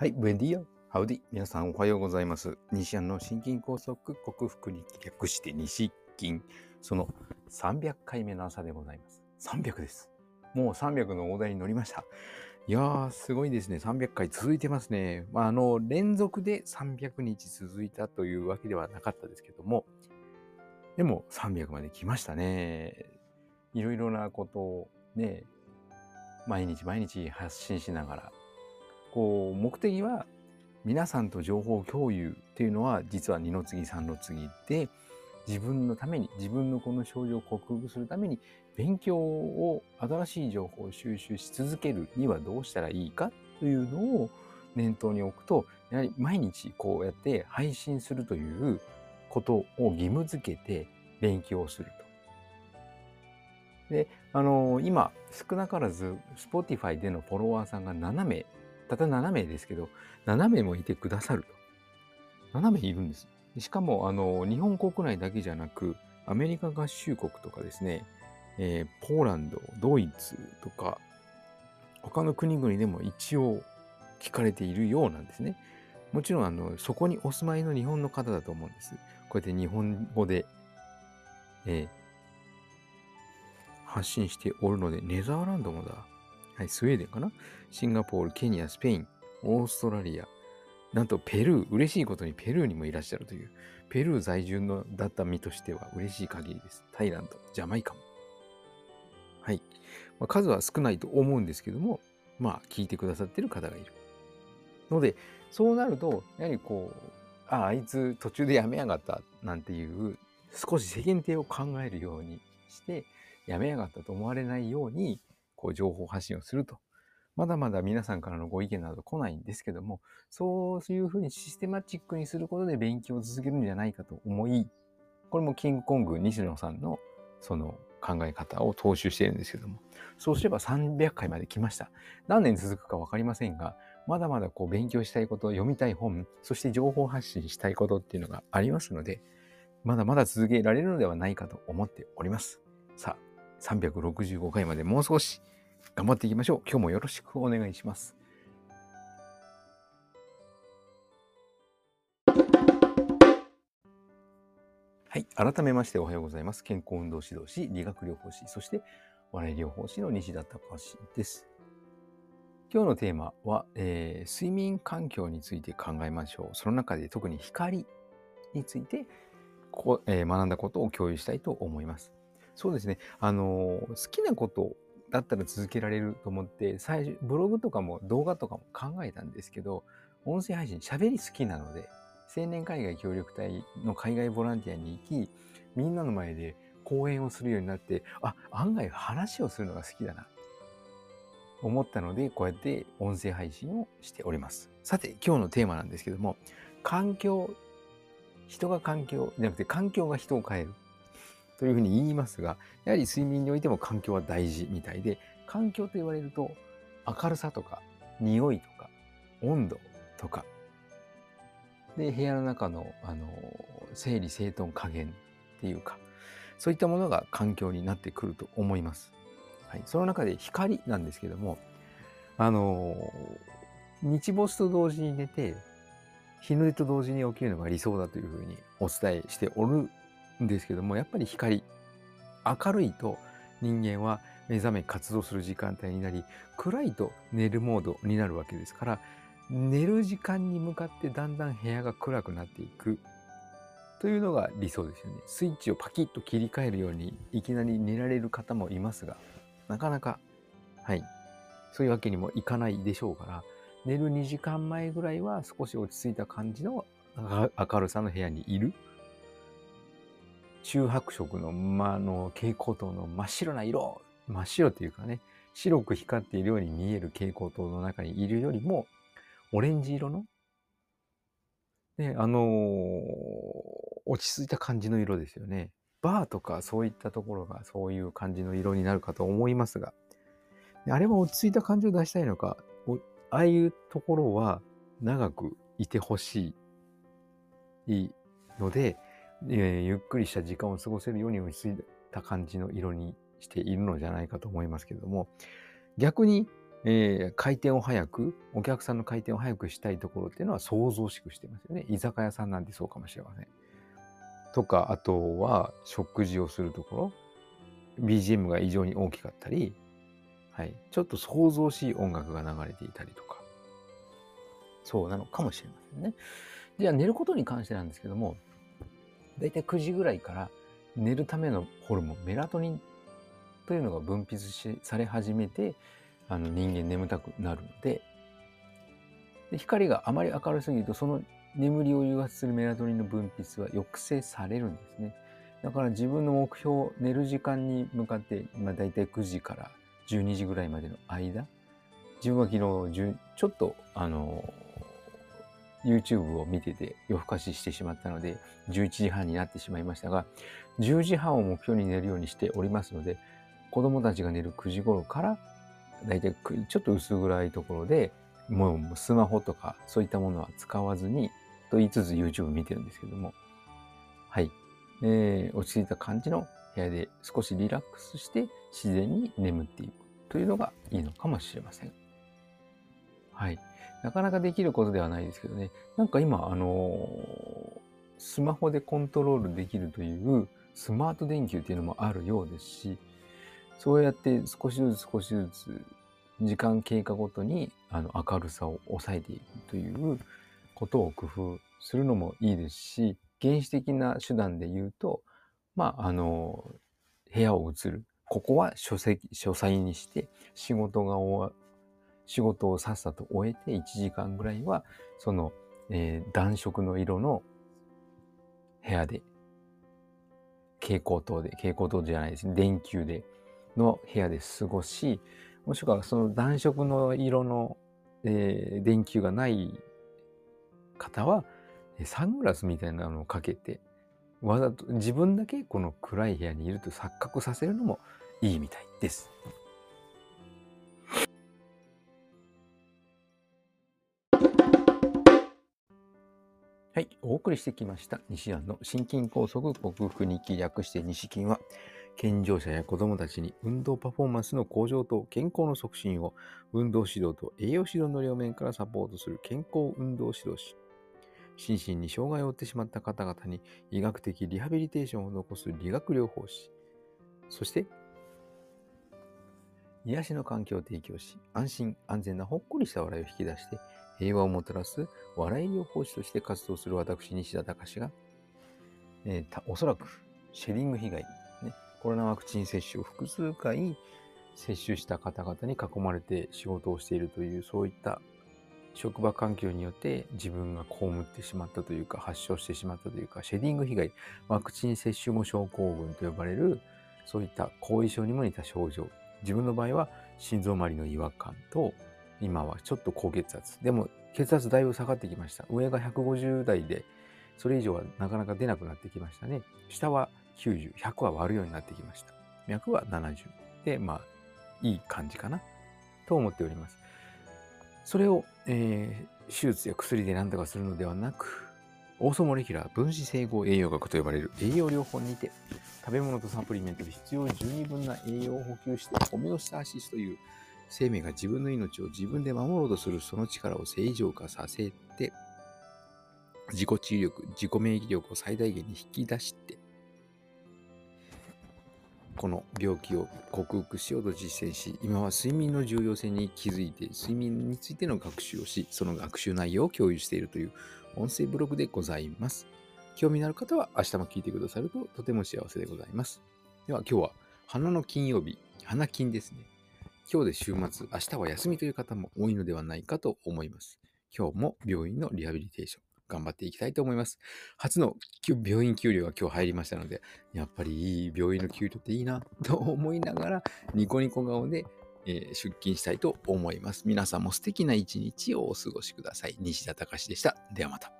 [0.00, 0.64] はい、ブエンディア。
[0.88, 1.20] ハウディ。
[1.30, 2.56] 皆さんおはようございます。
[2.72, 6.40] 西安の心筋梗塞克服に略して西筋。
[6.80, 7.06] その
[7.50, 9.22] 300回目の朝でございます。
[9.46, 10.08] 300です。
[10.54, 12.02] もう300の大台に乗りました。
[12.66, 13.76] いやー、すごいですね。
[13.76, 15.26] 300回続いてますね。
[15.32, 19.84] まあ、あの、連続で300日続いたというわけではなかったですけども、
[20.96, 23.20] でも300まで来ましたね。
[23.74, 25.44] いろいろなことをね、
[26.46, 28.32] 毎日毎日発信しながら、
[29.12, 30.26] こう、目的は
[30.84, 34.88] 皆さんと情報共有っていうのは実は二の次三の次で、
[35.46, 38.38] 自分のために、自分のこの症状を克服するために、
[38.76, 44.30] 勉強を、新しい情報を収集し続けるにはどうしたらいいかというのを
[44.74, 48.80] 念頭に置くと、やはり毎日こうやって配信するという
[49.28, 50.86] ことを義務づけて
[51.20, 51.90] 勉強する
[53.88, 53.94] と。
[53.94, 55.10] で、あの今、
[55.48, 58.46] 少なからず、Spotify でのフォロワーさんが7名、
[58.96, 59.88] たった7名ですけど、
[60.26, 61.44] 7名もいてくださる
[62.52, 62.58] と。
[62.58, 63.28] 7名いるんです。
[63.58, 68.04] しかも、あの、日本国内だけじゃなく、アメリカ合衆国とかですね、
[68.58, 70.98] えーポーランド、ドイツとか、
[72.02, 73.62] 他の国々でも一応
[74.20, 75.56] 聞かれているようなんですね。
[76.12, 78.94] もちろん、あの、そこにお住まいの日本の方だと思うんです。
[79.28, 80.44] こうやって日本語で、
[81.66, 82.00] えー
[83.90, 86.06] 発信しておるので、ネザーランドもだ。
[86.60, 87.32] はい、スウェーデンかな？
[87.70, 89.06] シンガポール、ケニア、スペイン、
[89.42, 90.28] オーストラリア、
[90.92, 93.50] なんとペルー、嬉しいことにペルーにもいらっしゃるという、
[93.88, 96.84] ペルー在住のだった身としては嬉しい限りです。
[96.92, 98.00] タイランド、ジャマイカも。
[99.40, 99.62] はい。
[100.18, 101.98] まあ、数は少ないと思うんですけども、
[102.38, 103.86] まあ、聞いてくださってる方がいる。
[104.90, 105.16] ので、
[105.50, 107.00] そうなると、やはりこう、
[107.48, 110.18] あ、あいつ途中でやめやがったなんていう、
[110.54, 112.38] 少し世間体を考えるように
[112.68, 113.06] して、
[113.46, 115.18] やめやがったと思われないように、
[115.60, 116.78] こう、情報発信をすると。
[117.36, 124.68] まだまだ皆さんからのご意見など来ないんですけども、そういうふうにシステマチックにすることで勉強を続けるんじゃないかと思い、
[125.30, 126.98] これもキングコング西野さんの
[127.40, 129.80] その考え方を踏襲しているんですけども、
[130.18, 131.90] そうすれば300回まで来ました。
[132.26, 133.76] 何年続くかわかりませんが、
[134.06, 139.22] まだまだこう勉強したいこと、読みたい本、そして情報発信したいことっていうのがありますので、
[139.84, 142.60] まだまだ続けられるのではないかと思っております。
[142.96, 143.29] さあ、
[143.60, 145.40] 365回までもう少し
[145.94, 146.62] 頑張っていきましょう。
[146.68, 148.16] 今日もよろしくお願いします。
[155.12, 155.26] はい。
[155.34, 156.62] 改めましておはようございます。
[156.62, 158.80] 健康運動指導士、理学療法士、そして
[159.32, 161.48] 笑い療法士の西田隆です。
[162.72, 166.54] 今日のテーマは、えー睡眠環境について考えましょう。
[166.54, 167.86] その中で特に光
[168.54, 169.06] について
[169.72, 172.12] こ、えー学んだことを共有したいと思います。
[172.60, 172.98] そうですね。
[173.20, 174.76] あの好きなこと
[175.10, 179.82] だったら続けられると思って、最初、ブログとかも動画とかも考えたんですけど、
[180.26, 181.88] 音声配信喋り好きなので、
[182.36, 185.30] 青年海外協力隊の海外ボランティアに行き、
[185.74, 186.54] みんなの前で
[186.84, 190.26] 講演をするようになって、あ、案外話をするのが好きだな。
[191.62, 194.70] 思ったので、こうやって音声配信をしております。
[194.82, 196.36] さて、今日のテーマなんですけども、
[196.82, 197.54] 環境、
[198.48, 200.74] 人が環境じゃなくて環境が人を変える。
[201.60, 206.50] というふうに言いますが、やはり睡眠においても環境は大事みたいで、環境と言われると
[207.06, 207.82] 明るさとか
[208.18, 208.88] 匂いとか
[209.42, 209.78] 温度
[210.18, 210.44] とか、
[211.98, 213.28] で、部屋の中の、あの、
[213.92, 215.14] 整理整頓加減
[215.58, 215.98] っていうか、
[216.58, 219.12] そういったものが環境になってくると思います。
[219.68, 219.82] はい。
[219.84, 221.58] その中で光なんですけども、
[222.38, 222.96] あの、
[224.02, 225.54] 日没と同時に寝て、
[226.40, 229.90] 日の出と同時に起きるのが理想だというふうにお伝えしておる
[230.46, 231.62] ですけども、やっぱり光、
[232.44, 233.18] 明るいと
[233.60, 236.24] 人間は目覚め活動する時間帯になり、
[236.56, 239.00] 暗いと寝るモードになるわけですから、
[239.50, 242.98] 寝る時間に向かってだんだん部屋が暗くなっていく
[244.00, 245.20] というのが理想ですよね。
[245.26, 249.16] スイッチをパキッと切り替えるようにいきなり寝られる方もいますが、
[249.68, 250.18] なかなか、
[250.82, 251.02] はい、
[251.72, 253.42] そういうわけにもいかないでしょうから、
[253.84, 256.84] 寝る2時間前ぐらいは少し落ち着いた感じの
[257.16, 258.72] 明るさの部屋にいる。
[260.62, 265.20] 中白色の、まあ、の蛍光灯の真っ白な色、真っ白っていうかね、
[265.54, 268.86] 白く光っているように見える蛍光灯の中にいるよりも、
[269.52, 270.24] オレンジ色の、
[271.98, 275.70] ね、あのー落ち着いた感じの色ですよね。
[276.02, 279.92] バーとかそういったところがそういう感じの色になるかと思いますが、
[280.88, 282.56] あれは落ち着いた感じを出したいのか、
[283.30, 284.60] ああいうところは
[285.00, 286.54] 長くいてほし
[287.86, 288.10] い
[288.58, 288.96] ので、
[289.48, 295.28] えーゆっくりした時間を過ごせるように落ち着いた感じの色にしているのじゃないかと思いますけれども、
[295.96, 296.48] 逆に
[296.84, 301.84] えー、回転を早く、お客さんの回転を早くしたいところっていうのは想像しくしてますよね。
[301.90, 303.48] 居酒屋さんなんてそうかもしれません。
[304.54, 307.12] とか、あとは食事をするところ、
[308.00, 309.76] BGM が異常に大きかったり、
[310.52, 313.42] はい、ちょっと想像しい音楽が流れていたりとか、
[314.82, 316.14] そうなのかもしれませんね。
[316.78, 318.36] じゃあ寝ることに関してなんですけども、
[319.40, 320.50] だいたい9時ぐらいから
[320.96, 322.80] 寝るためのホルモン、メラトニン
[323.66, 325.74] というのが分泌しされ始めて、
[326.30, 328.00] あの人間眠たくなるので
[329.50, 331.22] で光があまり明るすぎるとその
[331.56, 335.14] 眠りを誘発するメラトニンの分泌は抑制されるんですね。
[335.64, 339.70] だから自分の目標寝る時間に向かって、まあ、大体9時から
[340.08, 341.46] 12時ぐらいまでの間
[342.18, 344.44] 自分は昨日ちょっとあの
[345.84, 348.36] YouTube を見てて夜更かししてしまったので
[348.70, 350.26] 11時半になってしまいましたが
[350.78, 353.16] 10時半を目標に寝るようにしておりますので
[353.70, 355.38] 子供たちが寝る9時頃から
[356.06, 356.34] 大体
[356.68, 358.12] ちょっと薄暗いところで
[358.48, 361.30] もうスマホとかそういったものは使わずに
[361.70, 363.32] と言いつつ YouTube 見てるんですけども
[364.28, 364.50] はい、
[365.02, 369.92] えー、落ち着いた感じの部屋で少しリラックスして自然に眠っていく
[370.28, 371.92] というのがいいのかもしれません。
[373.32, 373.58] はい。
[374.02, 375.70] なかなかできることではないですけどね。
[375.96, 377.80] なんか今、あのー、
[378.18, 382.98] スマホでコントロールできるというスマート電球っていうのもあるようですし、
[383.78, 385.84] そうやって少しずつ少しずつ
[386.42, 390.18] 時間経過ごとにあの明るさを抑えていくという
[390.74, 395.22] ことを工夫するのもいいですし原始的な手段で言うと
[395.76, 396.64] まああの
[397.34, 401.58] 部屋を移るここは書籍書斎にして仕事が終わ
[402.30, 404.84] 仕事をさっさと終えて1時間ぐらいは
[405.18, 405.52] その、
[405.90, 407.42] えー、暖色の色の
[408.86, 409.20] 部屋で
[410.80, 413.24] 蛍光灯で蛍光灯じゃないです電球で
[413.76, 415.20] の部屋で過ごし、
[415.66, 417.76] もしくはその暖色の色の、
[418.24, 419.74] えー、電球がない
[420.98, 421.44] 方は、
[422.04, 423.80] サングラスみたいなのをかけて、
[424.40, 427.98] わざと自分だけこの暗い部屋にいると錯覚させるのも
[428.40, 429.30] いいみたいです。
[436.92, 441.60] はい、お送りしてきました西安の心筋梗塞克服日記略して西筋は
[442.16, 446.34] 健常者や子供たちに運動パフォーマンスの向上と健康の促進を
[446.72, 450.76] 運動指導と栄養指導の両面からサポートする健康運動指導士。
[451.56, 453.60] 心身に障害を負ってしまった方々に
[453.90, 456.70] 医学的リハビリテーションを残す理学療法士。
[457.50, 457.86] そして、
[460.04, 463.78] 癒しの環境を提供し、安心安全なほっこりした笑いを引き出して、
[464.20, 468.10] 平和をもたらす笑い療法士として活動する私、西田隆が、
[469.24, 470.06] えー、おそらく
[470.52, 471.22] シェディング被害
[471.62, 473.96] ねコロナワクチン接種を複数回
[474.54, 478.20] 接種した方々に囲まれて仕事をしているというそういった
[478.92, 484.12] 職場環境によって自分が被ってしまったというか発症してしまったというかシェディング被害
[484.48, 486.80] ワクチン接種後症候群と呼ばれる
[487.24, 489.06] そういった後遺症にも似た症状。
[489.42, 490.08] 自分の場合は
[490.38, 491.92] 心臓周りの違和感と
[492.40, 497.04] 今はちょっと高血圧でも血圧だいぶ下がってきました上が150代で
[497.58, 500.28] それ以上はなかなか出なくなってきましたね下は
[500.60, 502.34] 90、100は割るようになってきました。
[502.66, 503.36] 脈は70。
[503.84, 504.20] で、まあ、
[504.82, 505.60] いい感じかな
[506.28, 506.98] と思っております。
[508.04, 511.66] それを、えー、手術や薬で何とかするのではなく、
[512.18, 515.50] オーソモレキュラー分子整合栄養学と呼ばれる栄養療法にて、
[516.04, 520.36] 食べ物とサプリメントで必要十二分な栄養を補給して、ホメオスターシスという
[520.90, 525.32] 生命が自分の命を自分で守ろうとするその力を正常化させて、
[526.72, 529.78] 自己治癒力、自己免疫力を最大限に引き出して、
[532.36, 540.72] この病気を克服しようと実践し、今は睡眠の重要性に気づいて、睡眠についての学習をし、その学習内容を共有しているという
[541.16, 542.66] 音声ブログでございます。
[543.14, 546.40] 興味のある方は明日も聞いてくださるととても幸せでございます。
[546.86, 547.32] では今日は
[547.66, 549.79] 花の金曜日、花金ですね。
[550.32, 553.98] 今日で週末、明日は休みという方も多いのではないかと思います。
[554.36, 557.40] 今日も病院のリハビリテーション、頑張っていきたいと思います。
[557.76, 558.14] 初の
[558.64, 560.22] 病院給料が今日入りましたので、
[560.52, 564.86] やっぱりいい病院の給料っていいなと思いながら、ニコニコ顔で、
[565.26, 567.02] えー、出勤したいと思います。
[567.06, 569.56] 皆さんも素敵な一日をお過ごしください。
[569.58, 570.56] 西田隆でした。
[570.72, 571.19] ではまた。